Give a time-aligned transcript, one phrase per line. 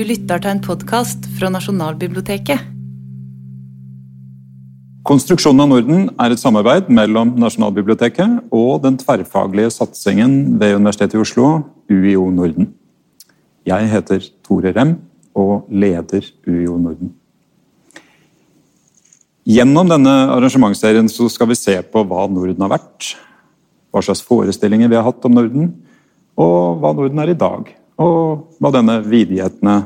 [0.00, 2.62] Du lytter til en podkast fra Nasjonalbiblioteket.
[5.04, 11.20] Konstruksjonen av Norden er et samarbeid mellom Nasjonalbiblioteket og den tverrfaglige satsingen ved Universitetet i
[11.20, 11.48] Oslo,
[11.92, 12.70] UiO Norden.
[13.68, 14.94] Jeg heter Tore Rem
[15.36, 17.12] og leder UiO Norden.
[19.44, 23.18] Gjennom denne arrangementsserien skal vi se på hva Norden har vært,
[23.92, 25.68] hva slags forestillinger vi har hatt om Norden,
[26.40, 27.68] og hva Norden er i dag
[28.00, 29.76] og hva denne vidgjetne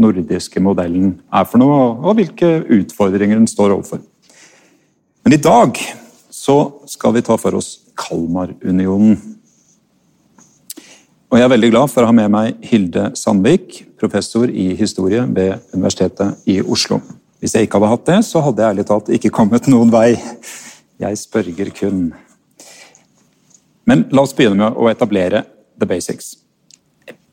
[0.00, 4.00] nordiske modellen er for noe, og hvilke utfordringer den står overfor.
[5.26, 5.76] Men i dag
[6.32, 6.56] så
[6.88, 9.18] skal vi ta for oss Kalmarunionen.
[11.28, 15.26] Og jeg er veldig glad for å ha med meg Hilde Sandvik, professor i historie
[15.26, 17.02] ved Universitetet i Oslo.
[17.42, 20.14] Hvis jeg ikke hadde hatt det, så hadde jeg ærlig talt ikke kommet noen vei.
[20.98, 22.06] Jeg spørger kun.
[23.84, 25.44] Men la oss begynne med å etablere
[25.76, 26.38] the basics.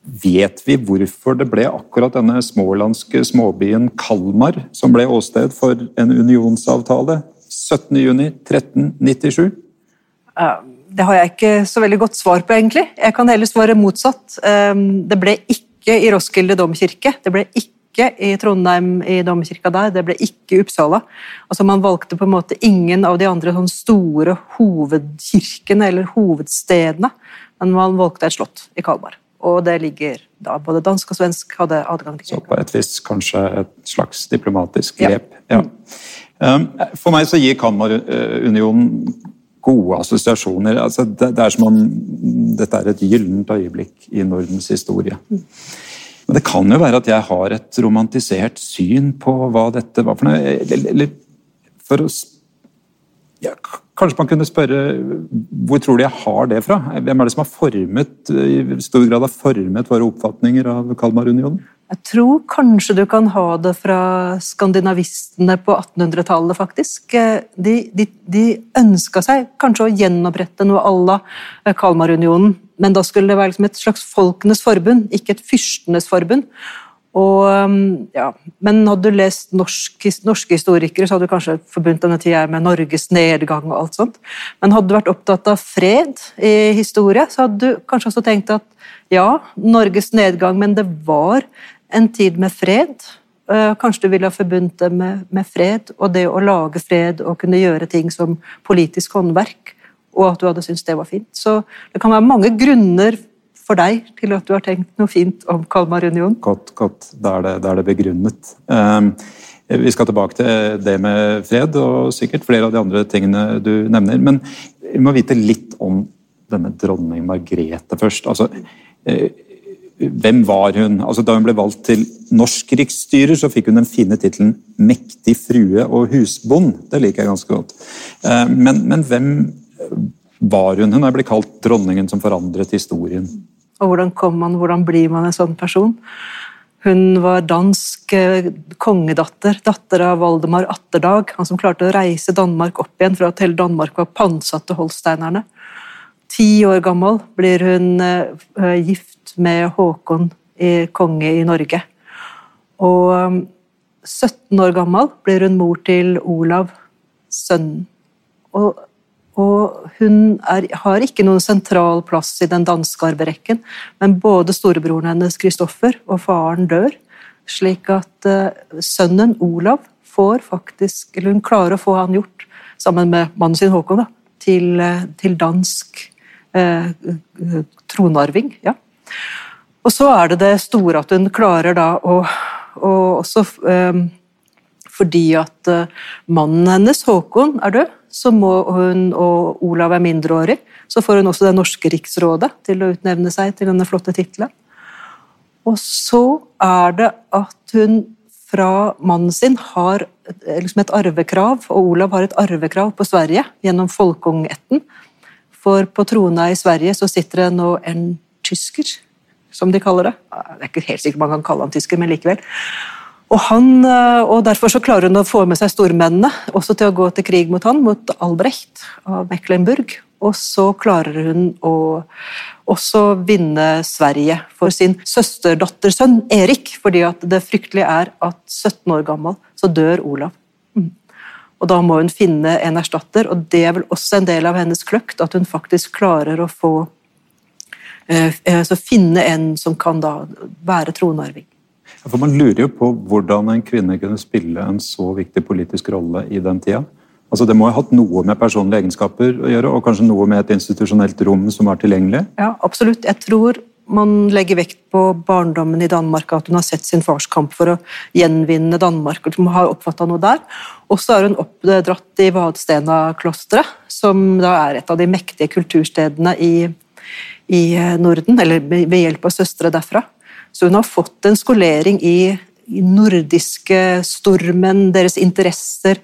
[0.05, 6.11] Vet vi hvorfor det ble akkurat denne smålandske småbyen Kalmar som ble åsted for en
[6.13, 9.49] unionsavtale 17.6.1397?
[10.95, 12.85] Det har jeg ikke så veldig godt svar på, egentlig.
[12.99, 14.37] Jeg kan heller svare motsatt.
[14.45, 17.13] Ehm, det ble ikke i Roskilde domkirke.
[17.23, 21.01] Det ble ikke i Trondheim i domkirka der, det ble ikke i Uppsala.
[21.49, 27.09] Altså Man valgte på en måte ingen av de andre sånn store hovedkirkene eller hovedstedene,
[27.59, 31.53] men man valgte et slott i Kalmar og det ligger da både dansk og svensk
[31.59, 32.33] hadde adgang til.
[32.33, 35.31] Så på et vis kanskje et slags diplomatisk grep.
[35.51, 35.61] Ja.
[35.61, 36.55] ja.
[36.55, 36.67] Um,
[36.99, 38.89] for meg så gir Kalmarunionen
[39.65, 40.77] gode assosiasjoner.
[40.81, 41.79] Altså, det, er som om
[42.59, 45.17] dette er et gyllent øyeblikk i Nordens historie.
[45.29, 50.17] Men det kan jo være at jeg har et romantisert syn på hva dette var
[50.19, 50.57] for noe.
[50.65, 51.13] Eller
[51.85, 52.09] for å
[53.43, 53.53] ja,
[53.95, 54.79] Kanskje man kunne spørre
[55.67, 56.81] hvor tror du jeg har det fra?
[56.99, 61.61] Hvem er det som har formet, i stor grad har formet våre oppfatninger av Kalmarunionen?
[61.93, 63.99] Jeg tror kanskje du kan ha det fra
[64.41, 67.13] skandinavistene på 1800-tallet, faktisk.
[67.55, 68.45] De, de, de
[68.81, 73.69] ønska seg kanskje å gjenopprette noe à la Kalmarunionen, men da skulle det være liksom
[73.69, 76.49] et slags folkenes forbund, ikke et fyrstenes forbund.
[77.15, 77.75] Og, um,
[78.15, 82.41] ja, men hadde du lest norsk, norske historikere, så hadde du kanskje forbundet denne tida
[82.51, 84.17] med Norges nedgang og alt sånt.
[84.59, 88.51] Men hadde du vært opptatt av fred i historie, så hadde du kanskje også tenkt
[88.51, 88.65] at
[89.13, 91.45] ja, Norges nedgang, men det var
[91.95, 93.07] en tid med fred.
[93.47, 97.23] Uh, kanskje du ville ha forbundet det med, med fred, og det å lage fred
[97.23, 98.35] og kunne gjøre ting som
[98.67, 99.71] politisk håndverk,
[100.15, 101.29] og at du hadde syntes det var fint.
[101.31, 101.61] Så
[101.93, 103.15] det kan være mange grunner
[103.65, 106.37] for deg til at du har tenkt noe fint om Kalmarunionen?
[106.43, 107.09] Godt, godt.
[107.17, 108.51] Da er det, da er det begrunnet.
[108.69, 109.13] Um,
[109.65, 113.87] vi skal tilbake til det med fred og sikkert flere av de andre tingene du
[113.89, 114.21] nevner.
[114.21, 114.37] Men
[114.85, 116.03] vi må vite litt om
[116.53, 118.27] denne dronning Margrethe først.
[118.29, 118.45] Altså,
[119.09, 119.31] eh,
[119.97, 120.99] hvem var hun?
[121.01, 122.03] Altså, da hun ble valgt til
[122.35, 126.89] norsk riksstyrer, så fikk hun den fine tittelen 'mektig frue og husbond'.
[126.91, 127.73] Det liker jeg ganske godt.
[128.23, 129.31] Eh, men, men hvem
[130.39, 130.93] var hun?
[130.93, 133.25] Hun er blitt kalt dronningen som forandret historien.
[133.81, 135.95] Og hvordan kom man, hvordan blir man en sånn person?
[136.85, 142.77] Hun var dansk eh, kongedatter, datter av Valdemar Atterdag, han som klarte å reise Danmark
[142.83, 145.41] opp igjen fra at hele Danmark var pantsatt til holsteinerne.
[146.29, 150.31] Ti år gammel blir hun uh, gift med Håkon,
[150.95, 151.81] konge i Norge.
[152.83, 153.37] Og um,
[154.05, 156.69] 17 år gammel blir hun mor til Olav,
[157.33, 157.85] sønnen.
[158.55, 158.77] Og
[159.35, 163.59] og hun er, har ikke noen sentral plass i den danske arverekken,
[163.99, 166.95] men både storebroren hennes Kristoffer og faren dør,
[167.45, 169.83] slik at uh, sønnen Olav
[170.15, 172.45] får faktisk Eller hun klarer å få han gjort,
[172.79, 174.07] sammen med mannen sin Håkon, da,
[174.39, 176.05] til, uh, til dansk
[176.55, 176.87] uh,
[177.91, 178.53] tronarving.
[178.63, 178.77] Ja.
[179.85, 182.21] Og så er det det store at hun klarer da å,
[182.79, 183.43] å også
[184.95, 185.69] fordi at
[186.31, 191.31] mannen hennes, Håkon, er død så må hun, og Olav er mindreårig, så får hun
[191.31, 194.53] også Det norske riksrådet til å utnevne seg til denne flotte tittelen.
[195.65, 198.03] Og så er det at hun
[198.45, 200.05] fra mannen sin har
[200.45, 204.83] liksom et arvekrav, og Olav har et arvekrav på Sverige gjennom Folkungetten.
[205.51, 208.13] For på trona i Sverige så sitter det nå en
[208.45, 208.93] tysker,
[209.51, 210.15] som de kaller det.
[210.29, 212.39] Det er ikke helt sikkert man kan kalle han tysker, men likevel.
[213.33, 216.91] Og, han, eh, og, Derfor så klarer hun å få med seg stormennene også til
[216.91, 219.97] å gå til krig mot han, mot Albrecht av Mecklenburg.
[220.25, 222.03] Og så klarer hun å
[222.71, 226.77] også vinne Sverige for sin søsterdattersønn Erik.
[226.81, 230.31] fordi at det fryktelige er at 17 år gammel så dør Olav.
[230.75, 230.91] Mm.
[231.61, 234.55] Og Da må hun finne en erstatter, og det er vel også en del av
[234.55, 236.87] hennes kløkt at hun faktisk klarer å få
[238.07, 240.25] eh, eh finne en som kan da
[240.63, 241.45] være tronarving.
[242.05, 246.25] For Man lurer jo på hvordan en kvinne kunne spille en så viktig politisk rolle
[246.29, 246.83] i den tida.
[247.33, 250.43] Altså Det må ha hatt noe med personlige egenskaper å gjøre, og kanskje noe med
[250.43, 252.21] et institusjonelt rom som var tilgjengelig?
[252.37, 253.07] Ja, absolutt.
[253.09, 257.27] Jeg tror man legger vekt på barndommen i Danmark, at hun har sett sin fars
[257.29, 257.77] kamp for å
[258.17, 259.25] gjenvinne Danmark.
[259.25, 260.39] og hun har oppfatta noe der.
[260.89, 266.35] Og så er hun oppdratt i Vadstena-klosteret, som da er et av de mektige kulturstedene
[266.39, 266.69] i,
[267.49, 267.63] i
[267.97, 270.05] Norden, eller ved hjelp av søstre derfra.
[270.55, 275.99] Så hun har fått en skolering i, nordiske stormenn, deres interesser,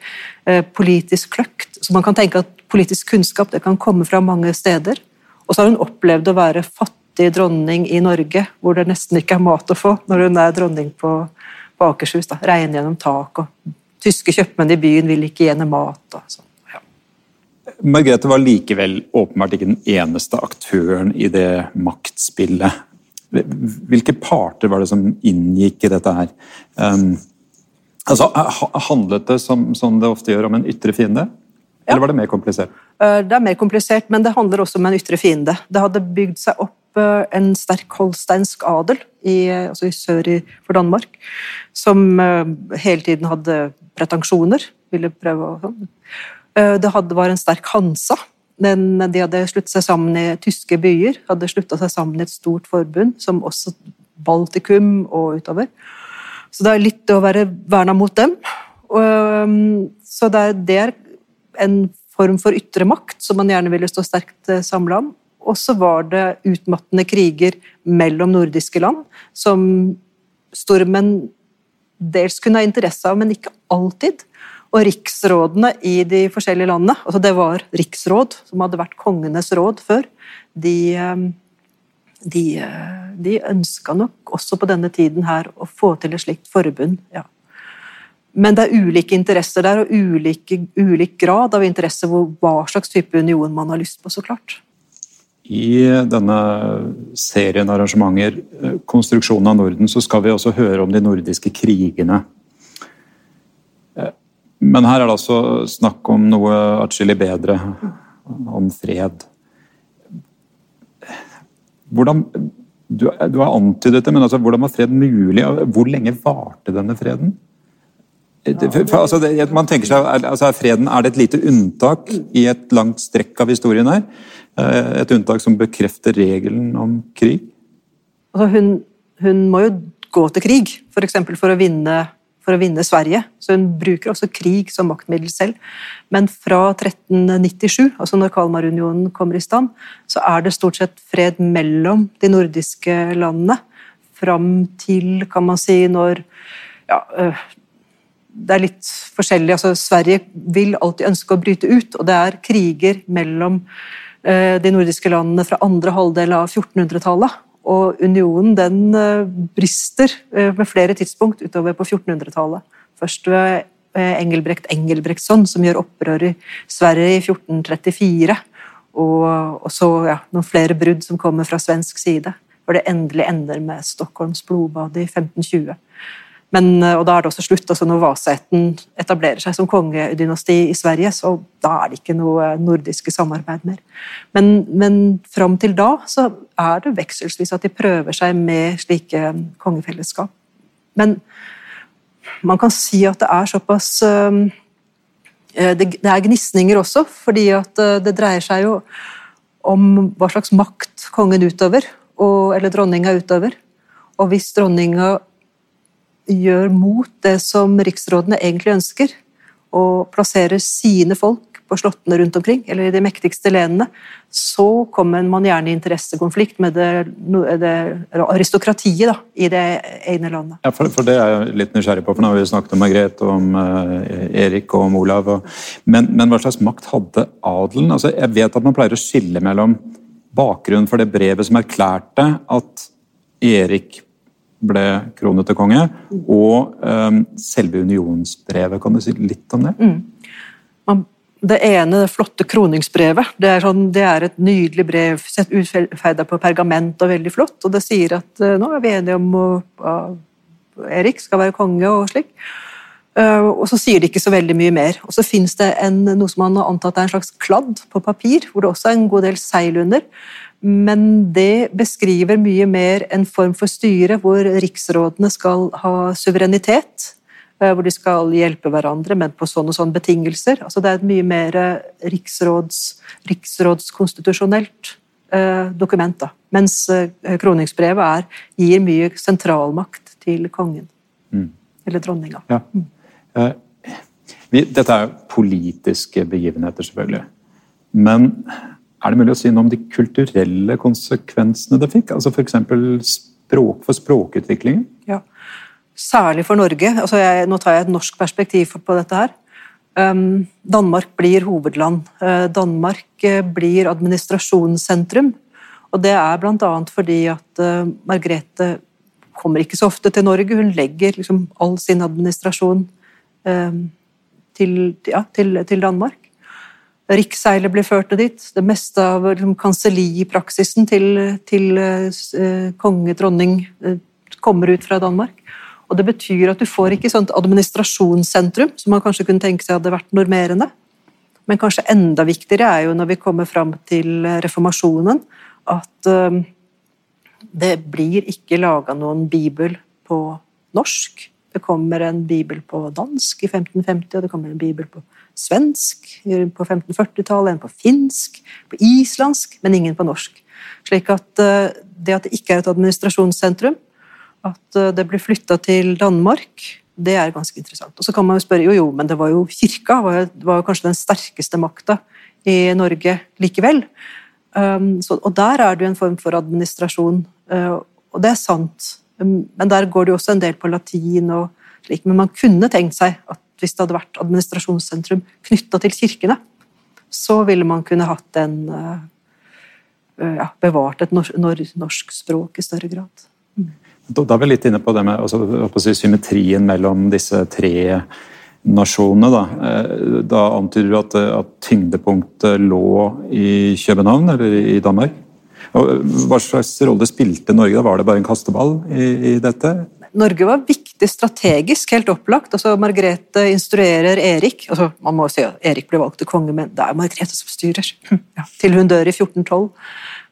[0.45, 1.79] eh, politisk kløkt.
[1.81, 4.99] Så man kan tenke at politisk kunnskap kan komme fra mange steder.
[5.47, 9.39] Og så har hun opplevd å være fattig dronning i Norge, hvor det nesten ikke
[9.39, 11.15] er mat å få når hun er dronning på,
[11.77, 12.27] på Akershus.
[12.27, 12.37] Da.
[12.43, 16.03] Regner gjennom tak, og tyske kjøpmenn i byen vil ikke gi henne mat.
[16.13, 16.45] og sånn.
[17.81, 22.90] Margrethe var likevel åpenbart ikke den eneste aktøren i det maktspillet
[23.31, 26.31] hvilke parter var det som inngikk i dette her?
[26.75, 27.13] Um,
[28.05, 28.27] altså,
[28.89, 31.27] handlet det som, som, det ofte gjør om en ytre fiende?
[31.85, 31.93] Ja.
[31.93, 32.73] Eller var det mer komplisert?
[33.01, 35.55] Uh, det er mer komplisert, men det handler også om en ytre fiende.
[35.71, 40.37] Det hadde bygd seg opp uh, en sterk holsteinsk adel i, altså i sør i,
[40.67, 41.15] for Danmark,
[41.77, 42.43] som uh,
[42.83, 43.63] hele tiden hadde
[43.99, 44.67] pretensjoner.
[44.91, 45.73] Ville prøve å
[46.51, 48.17] Det hadde, var en sterk Hansa
[48.61, 52.33] den, de hadde sluttet seg sammen i tyske byer, hadde slutta seg sammen i et
[52.33, 53.73] stort forbund, som også
[54.21, 55.69] Baltikum og utover.
[56.53, 58.35] Så det er litt å være verna mot dem.
[58.91, 60.93] Um, så det er, det er
[61.63, 61.81] en
[62.11, 65.11] form for ytre makt som man gjerne ville stå sterkt eh, samla om.
[65.41, 67.55] Og så var det utmattende kriger
[67.87, 69.63] mellom nordiske land, som
[70.53, 71.31] stormenn
[71.97, 74.25] dels kunne ha interesse av, men ikke alltid.
[74.71, 79.83] Og riksrådene i de forskjellige landene, altså det var riksråd, som hadde vært kongenes råd
[79.83, 80.07] før,
[80.55, 81.25] de, eh,
[82.23, 86.47] de, eh, de ønska nok også på denne tiden her å få til et slikt
[86.47, 86.99] forbund.
[87.13, 87.27] ja.
[88.33, 92.89] Men det er ulike interesser der, og ulike, ulik grad av interesse hvor hva slags
[92.89, 94.61] type union man har lyst på, så klart.
[95.43, 96.37] I denne
[97.17, 102.23] serien arrangementer, eh, konstruksjonen av Norden, så skal vi også høre om de nordiske krigene.
[104.61, 105.37] Men her er det altså
[105.69, 106.53] snakk om noe
[106.83, 107.57] atskillig bedre,
[108.29, 109.23] om fred.
[111.91, 112.21] Hvordan,
[112.87, 115.43] du, du har antydet det, men altså, hvordan var fred mulig?
[115.73, 117.33] Hvor lenge varte denne freden?
[118.45, 122.47] For, altså, det, man tenker seg, altså, er freden er det et lite unntak i
[122.49, 124.05] et langt strekk av historien her?
[124.61, 127.43] Eh, et unntak som bekrefter regelen om krig?
[128.33, 128.71] Altså, hun,
[129.25, 129.75] hun må jo
[130.11, 131.19] gå til krig, f.eks.
[131.21, 131.99] For, for å vinne
[132.41, 133.23] for å vinne Sverige.
[133.41, 135.71] Så hun bruker også krig som maktmiddel selv.
[136.13, 139.71] Men fra 1397, altså når Kalmarunionen kommer i stand,
[140.09, 143.59] så er det stort sett fred mellom de nordiske landene.
[144.21, 144.51] Fram
[144.81, 146.23] til, kan man si, når
[146.89, 147.45] ja, øh,
[148.31, 149.55] det er litt forskjellig.
[149.55, 154.73] Altså, Sverige vil alltid ønske å bryte ut, og det er kriger mellom øh, de
[154.73, 157.39] nordiske landene fra andre halvdel av 1400-tallet.
[157.69, 159.27] Og unionen den eh,
[159.57, 162.63] brister eh, flere tidspunkt utover på 1400-tallet.
[162.97, 163.67] Først ved
[163.97, 166.33] eh, Engelbrekt Engelbrektsson, som gjør opprør i
[166.69, 168.37] Sverige i 1434.
[168.97, 169.27] Og,
[169.61, 172.33] og så ja, noen flere brudd som kommer fra svensk side.
[172.65, 175.75] hvor det endelig ender med Stockholms blodbad i 1520.
[176.51, 177.69] Men, eh, og da er det også slutt.
[177.69, 178.65] altså Når Vasaætten
[178.99, 183.79] etablerer seg som kongedynasti i Sverige, så da er det ikke noe nordiske samarbeid mer.
[184.35, 184.97] Men, men
[185.31, 186.27] fram til da så
[186.59, 189.31] er det vekselsvis at de prøver seg med slike
[189.63, 190.31] kongefellesskap.
[190.99, 191.21] Men
[192.43, 194.43] man kan si at det er såpass eh,
[195.55, 198.81] eh, Det, er gnisninger også, fordi at det dreier seg jo
[199.63, 201.85] om hva slags makt kongen utøver,
[202.17, 203.53] og, eller dronninga utøver.
[204.19, 205.19] Og hvis dronninga
[206.31, 209.15] gjør mot det som riksrådene egentlig ønsker,
[209.71, 213.85] og plasserer sine folk på slottene rundt omkring, eller i de mektigste lenene,
[214.31, 216.89] så kommer man gjerne i interessekonflikt med det,
[217.61, 217.75] det
[218.25, 219.63] aristokratiet da, i det
[220.11, 220.59] ene landet.
[220.67, 222.83] Ja, for, for, Det er jeg litt nysgjerrig på, for nå har vi snakket om
[222.83, 223.95] Margrethe, om uh,
[224.43, 225.31] Erik og om Olav.
[225.37, 225.57] Og,
[225.87, 227.95] men, men, hva slags makt hadde adelen?
[227.95, 229.79] Altså, jeg vet at man pleier å skille mellom
[230.35, 232.87] bakgrunnen for det brevet som erklærte at
[233.47, 234.03] Erik
[234.61, 234.85] ble
[235.17, 235.87] kronet til konge,
[236.29, 238.81] og um, selve unionsbrevet.
[238.81, 239.75] Kan du si litt om det?
[239.81, 239.99] Mm.
[241.41, 246.21] Det ene, det flotte kroningsbrevet, det er, sånn, det er et nydelig brev sett utferda
[246.29, 247.55] på pergament og veldig flott.
[247.65, 251.89] og Det sier at uh, nå er vi enige om at Erik skal være konge
[251.89, 252.29] og slik.
[253.17, 255.01] Uh, og så sier de ikke så veldig mye mer.
[255.07, 258.03] Og så fins det en, noe som man har antatt er en slags kladd på
[258.05, 260.05] papir, hvor det også er en god del seil under.
[260.61, 267.15] Men det beskriver mye mer en form for styre hvor riksrådene skal ha suverenitet.
[267.61, 270.63] Uh, hvor de skal hjelpe hverandre, men på sånne og sånne betingelser.
[270.65, 271.57] Altså det er et mye mer
[272.09, 272.79] riksråds,
[273.29, 274.95] riksrådskonstitusjonelt
[275.33, 276.17] uh, dokument.
[276.23, 276.31] Da.
[276.57, 276.79] Mens
[277.41, 280.89] kroningsbrevet er, gir mye sentralmakt til kongen.
[281.29, 281.51] Mm.
[281.85, 282.41] Eller dronninga.
[282.49, 282.59] Ja.
[282.73, 282.89] Mm.
[283.35, 283.53] Eh,
[284.51, 287.23] dette er jo politiske begivenheter, selvfølgelig.
[287.91, 288.27] Men
[289.01, 292.13] er det mulig å si noe om de kulturelle konsekvensene det fikk?
[292.15, 292.57] Altså F.eks.
[293.11, 294.85] Språk, for språkutviklingen?
[295.09, 295.23] Ja,
[296.01, 296.87] Særlig for Norge.
[297.03, 299.33] Altså jeg, nå tar jeg et norsk perspektiv på dette her.
[299.99, 302.07] Um, Danmark blir hovedland.
[302.23, 305.33] Uh, Danmark uh, blir administrasjonssentrum.
[305.91, 306.71] Og det er bl.a.
[306.95, 308.71] fordi at uh, Margrethe
[309.35, 310.55] kommer ikke så ofte til Norge.
[310.57, 312.87] Hun legger liksom all sin administrasjon
[313.47, 313.89] Ehm,
[314.53, 316.20] til, ja, til, til Danmark.
[317.11, 318.43] Riksseilet blir ført dit.
[318.55, 321.07] Det meste av liksom, kansellipraksisen til,
[321.49, 323.97] til uh, konge, dronning, uh,
[324.39, 325.41] kommer ut fra Danmark.
[325.91, 329.75] Og Det betyr at du får ikke sånt administrasjonssentrum, som man kanskje kunne tenke seg
[329.75, 330.69] hadde vært normerende.
[331.49, 335.19] Men kanskje enda viktigere er jo når vi kommer fram til reformasjonen,
[335.67, 336.39] at uh,
[337.51, 339.75] det blir ikke laga noen bibel
[340.07, 340.21] på
[340.77, 341.27] norsk.
[341.51, 345.03] Det kommer en bibel på dansk i 1550, og det kommer en bibel på
[345.41, 350.37] svensk på 1540-tallet, en på finsk, på islandsk, men ingen på norsk.
[350.87, 351.71] Slik at eh,
[352.01, 353.77] det at det ikke er et administrasjonssentrum,
[354.47, 356.67] at eh, det blir flytta til Danmark,
[357.01, 357.93] det er ganske interessant.
[357.97, 360.65] Og så kan man jo spørre jo, jo, men det var jo kirka var, var
[360.67, 361.97] kanskje den sterkeste makta
[362.47, 363.85] i Norge likevel.
[364.51, 367.79] Um, så, og der er det jo en form for administrasjon, uh,
[368.11, 368.89] og det er sant.
[369.21, 371.49] Men der går det jo også en del på latin og
[371.85, 372.03] slik.
[372.09, 376.37] Men man kunne tenkt seg at hvis det hadde vært administrasjonssentrum knytta til kirkene,
[377.11, 378.97] så ville man kunne hatt en eh,
[380.21, 383.25] eh, ja, Bevart et norsk språk i større grad.
[383.59, 383.71] Mm.
[384.11, 387.73] Da er vi litt inne på det med altså, symmetrien mellom disse tre
[388.61, 389.31] nasjonene.
[389.33, 392.87] Da, eh, da antyder du at, at tyngdepunktet lå
[393.31, 395.17] i København, eller i Danmark?
[395.77, 397.77] Og hva slags rolle spilte Norge?
[397.77, 397.85] da?
[397.85, 399.75] Var det bare en kasteball i, i dette?
[400.17, 402.53] Norge var viktig strategisk, helt opplagt.
[402.53, 404.67] Altså, Margrethe instruerer Erik.
[404.69, 407.37] Altså, man må jo si at Erik ble valgt til konge, men det er Margrethe
[407.37, 407.93] som styrer.
[408.11, 409.71] Ja, til hun dør i 1412.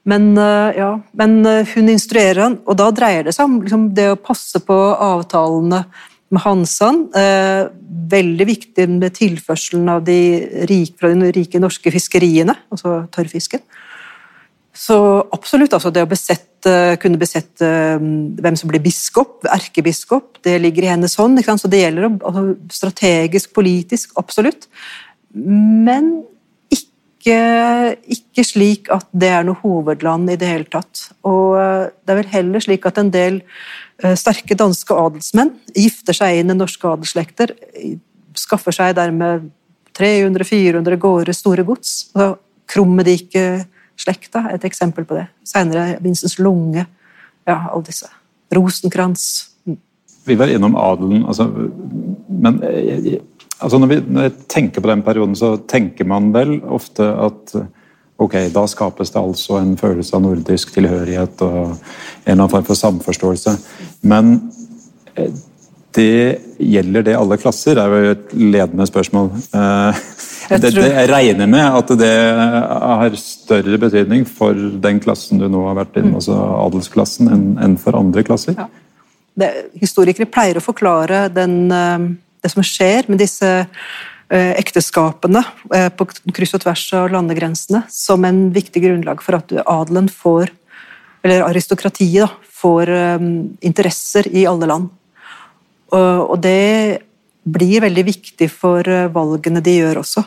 [0.10, 3.90] Men, eh, ja, men eh, hun instruerer han, og da dreier det seg om liksom,
[3.98, 5.84] det å passe på avtalene
[6.30, 7.04] med Hansan.
[7.18, 7.68] Eh,
[8.10, 10.20] veldig viktig med tilførselen av de
[10.70, 13.62] rike, fra de rike norske fiskeriene, altså tørrfisken.
[14.80, 14.96] Så
[15.36, 17.68] absolutt, altså det å besette, kunne besette
[18.00, 21.42] um, hvem som blir biskop, erkebiskop, det ligger i hennes hånd.
[21.44, 24.70] Så det gjelder altså, strategisk, politisk, absolutt.
[25.36, 26.22] Men
[26.72, 27.40] ikke,
[28.08, 31.10] ikke, slik at det er noe hovedland i det hele tatt.
[31.28, 36.16] Og uh, det er vel heller slik at en del uh, sterke danske adelsmenn gifter
[36.16, 37.52] seg inn i norske adelsslekter,
[38.40, 39.50] skaffer seg dermed
[40.00, 41.98] 300-400 gårder store gods.
[42.16, 42.38] Altså,
[42.70, 43.44] Krummedike
[44.00, 45.28] slekta er et eksempel på det.
[45.48, 46.86] Senere Vincents Lunge.
[47.48, 48.10] Ja, alle disse.
[48.56, 49.26] Rosenkrantz.
[49.66, 49.78] Mm.
[50.26, 51.48] Vi var innom adelen, altså,
[52.30, 53.20] men eh,
[53.60, 57.56] altså når, vi, når jeg tenker på den perioden, så tenker man vel ofte at
[58.20, 61.78] ok, da skapes det altså en følelse av nordisk tilhørighet og en
[62.26, 63.56] eller annen form for samforståelse.
[64.12, 64.36] Men
[65.16, 65.32] eh,
[65.96, 69.32] det gjelder det alle klasser, det er jo et ledende spørsmål.
[70.50, 75.48] Eh, det, det, jeg regner med at det har større betydning for den klassen du
[75.52, 76.20] nå har vært inne, mm.
[76.22, 78.58] altså adelsklassen, enn, en for andre klasser.
[78.58, 78.70] Ja.
[79.40, 82.08] Det, historikere pleier å forklare den, eh,
[82.44, 85.44] det som skjer med disse eh, ekteskapene
[85.76, 90.52] eh, på kryss og tvers av landegrensene, som en viktig grunnlag for at adelen får,
[91.24, 92.90] eller aristokratiet, da, får
[93.64, 94.88] interesser i alle land.
[95.96, 97.00] Og det
[97.48, 98.84] blir veldig viktig for
[99.16, 100.26] valgene de gjør også.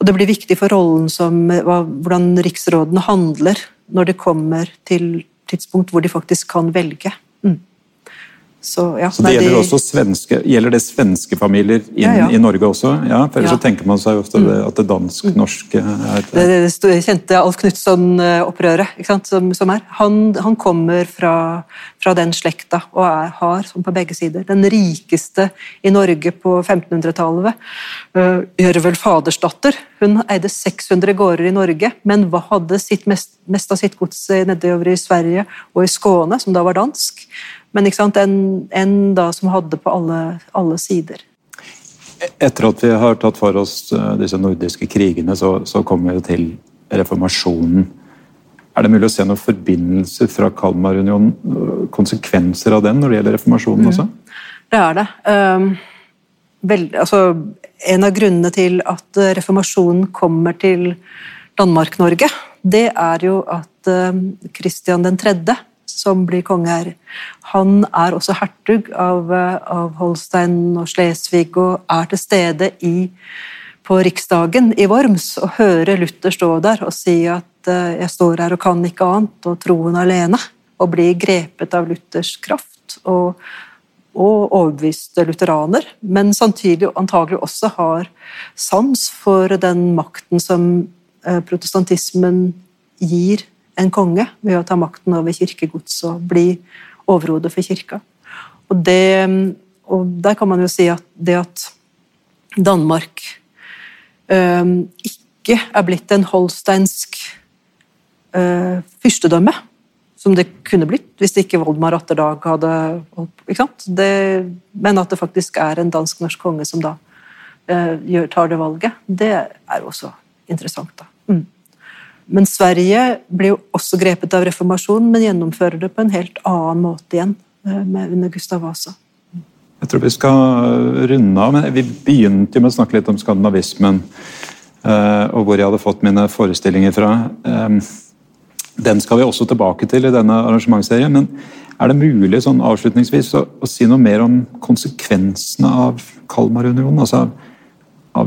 [0.00, 3.60] Og det blir viktig for rollen som hvordan riksrådene handler
[3.92, 7.12] når det kommer til tidspunkt hvor de faktisk kan velge.
[8.60, 8.66] Mm.
[8.66, 12.26] Så, ja, så det gjelder, også svenske, gjelder det svenske familier inn ja, ja.
[12.28, 12.90] i Norge også?
[13.08, 14.48] Ja, for Ellers så tenker man seg ofte mm.
[14.66, 19.80] at det dansk-norske er Det, det, det kjente Alf Knutson-opprøret som, som, er.
[19.96, 21.32] Han, han kommer fra,
[22.02, 25.48] fra, den slekta og er, har, som på begge sider, den rikeste
[25.80, 27.56] i Norge på 1500-tallet.
[28.12, 29.78] Uh, Gjørvel Fadersdatter.
[30.00, 34.92] Hun eide 600 gårder i Norge, men hadde sitt mest, mest av sitt gods nedover
[34.92, 37.24] i Sverige og i Skåne, som da var dansk.
[37.72, 41.22] Men en, en, da som hadde på alle, alle sider.
[42.20, 46.24] Etter at vi har tatt for oss eh, disse nordiske krigene, så, så kommer vi
[46.26, 46.44] til
[46.90, 47.86] reformasjonen.
[48.74, 53.20] Er det mulig å se noen forbindelser fra Kalmarunionen, eh, konsekvenser av den når det
[53.20, 53.92] gjelder reformasjonen mm.
[53.94, 54.08] også?
[54.70, 55.06] Det er det.
[55.30, 55.70] Um,
[56.70, 57.22] vel, altså,
[57.94, 60.92] en av grunnene til at reformasjonen kommer til
[61.58, 62.28] Danmark-Norge,
[62.60, 63.88] det er jo at
[64.52, 65.38] Kristian um, 3
[66.00, 66.92] som blir konge her,
[67.52, 73.10] han er også hertug av, av Holstein og Slesvig og er til stede i,
[73.86, 78.44] på riksdagen i Worms og hører Luther stå der og si at uh, 'jeg står
[78.44, 80.38] her og kan ikke annet', og troen alene,
[80.78, 83.00] og blir grepet av Luthers kraft.
[83.04, 83.36] og
[84.14, 88.08] og overbeviste lutheraner, men samtidig antagelig også har
[88.58, 90.88] sans for den makten som
[91.24, 92.48] eh, protestantismen
[92.98, 93.44] gir
[93.80, 96.54] en konge ved å ta makten over kirkegods og bli
[97.10, 98.00] overhode for kirka.
[98.70, 99.26] Og, det,
[99.90, 101.66] og der kan man jo si at det at
[102.56, 103.24] Danmark
[104.30, 104.72] øh,
[105.06, 107.18] ikke er blitt en holsteinsk
[108.36, 109.54] øh, fyrstedømme,
[110.20, 112.72] som det kunne blitt hvis ikke Voldmar Atterdag hadde
[113.16, 113.86] holdt
[114.72, 116.94] Men at det faktisk er en dansk-norsk konge som da
[117.68, 120.10] øh, tar det valget, det er også
[120.48, 120.90] interessant.
[120.98, 121.04] da.
[121.26, 121.46] Mm.
[122.30, 126.84] Men Sverige blir jo også grepet av reformasjonen, men gjennomfører det på en helt annen
[126.84, 127.32] måte igjen
[127.66, 128.94] eh, med under Gustav Vasa.
[129.80, 130.38] Jeg tror vi skal
[131.10, 134.02] runde av, men vi begynte med å snakke litt om skandinavismen.
[134.84, 137.10] Eh, og hvor jeg hadde fått mine forestillinger fra.
[137.42, 137.80] Eh,
[138.80, 141.12] den skal vi også tilbake til i denne arrangementsserien.
[141.12, 141.26] Men
[141.80, 147.02] er det mulig sånn avslutningsvis å, å si noe mer om konsekvensene av Kalmarunionen?
[147.02, 147.26] Altså,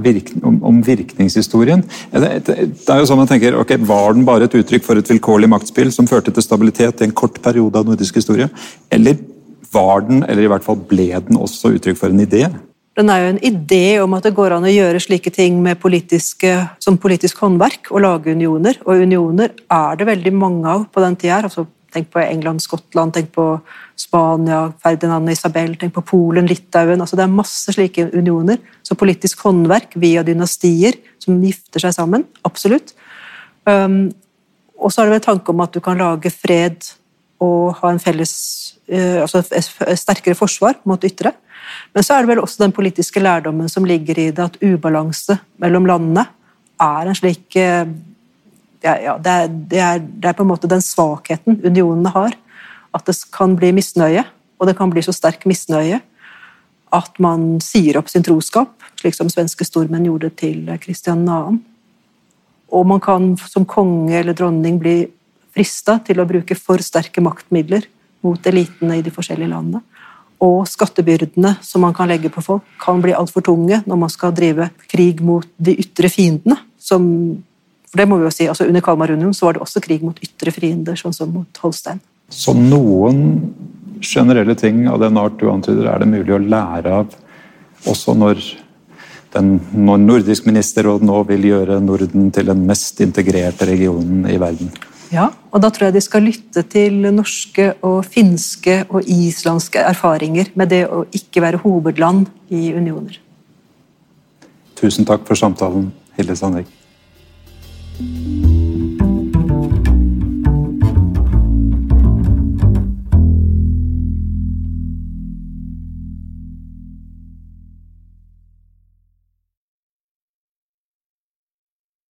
[0.04, 1.84] virk, om, om, virkningshistorien.
[2.12, 2.56] Det,
[2.90, 5.92] er jo sånn man tenker, ok, Var den bare et uttrykk for et vilkårlig maktspill
[5.94, 8.50] som førte til stabilitet i en kort periode av nordisk historie?
[8.94, 9.20] Eller
[9.74, 12.46] var den, eller i hvert fall ble den også uttrykk for en idé?
[12.94, 15.80] Den er jo en idé om at det går an å gjøre slike ting med
[15.82, 16.52] politiske,
[16.84, 18.78] som politisk håndverk og lage unioner.
[18.86, 21.42] Og unioner er det veldig mange av på den tida.
[21.42, 23.46] Altså, tenk på England, Skottland, tenk på
[24.00, 28.60] Spania, Ferdinand og Isabel, tenk på Polen, Litauen altså Det er masse slike unioner.
[28.84, 32.26] Så politisk håndverk via dynastier som gifter seg sammen.
[32.48, 32.96] Absolutt.
[33.70, 34.12] Um,
[34.76, 36.90] og så er det vel tanke om at du kan lage fred
[37.44, 38.34] og ha en felles
[38.92, 41.36] uh, altså sterkere forsvar mot ytre.
[41.96, 45.38] Men så er det vel også den politiske lærdommen som ligger i det at ubalanse
[45.64, 46.26] mellom landene
[46.84, 47.86] er en slik uh,
[48.84, 52.36] ja, det, er, det, er, det, er, på en måte den svakheten unionene har
[52.94, 54.26] at det kan bli misnøye,
[54.60, 56.02] og det kan bli så sterk misnøye
[56.94, 61.56] at man sier opp sin troskap, slik som svenske stormenn gjorde til Kristian 2.
[62.74, 64.98] Og man kan som konge eller dronning bli
[65.54, 67.88] frista til å bruke for sterke maktmidler
[68.26, 69.82] mot elitene i de forskjellige landene.
[70.44, 74.34] Og skattebyrdene som man kan legge på folk, kan bli altfor tunge når man skal
[74.36, 76.58] drive krig mot de ytre fiendene.
[76.84, 77.06] Som,
[77.94, 80.02] for det må vi jo si, altså Under Kalmar Union så var det også krig
[80.02, 82.00] mot ytre fiender, sånn som mot Holstein.
[82.26, 83.20] Så noen
[84.02, 87.14] generelle ting av den art du antyder, er det mulig å lære av
[87.86, 88.42] også når,
[89.38, 94.74] den, når Nordisk ministerråd nå vil gjøre Norden til den mest integrerte regionen i verden.
[95.14, 100.50] Ja, og da tror jeg de skal lytte til norske og finske og islandske erfaringer
[100.58, 103.22] med det å ikke være hovedland i unioner.
[104.82, 106.80] Tusen takk for samtalen, Hilde Sandvik.
[107.96, 108.63] Thank you.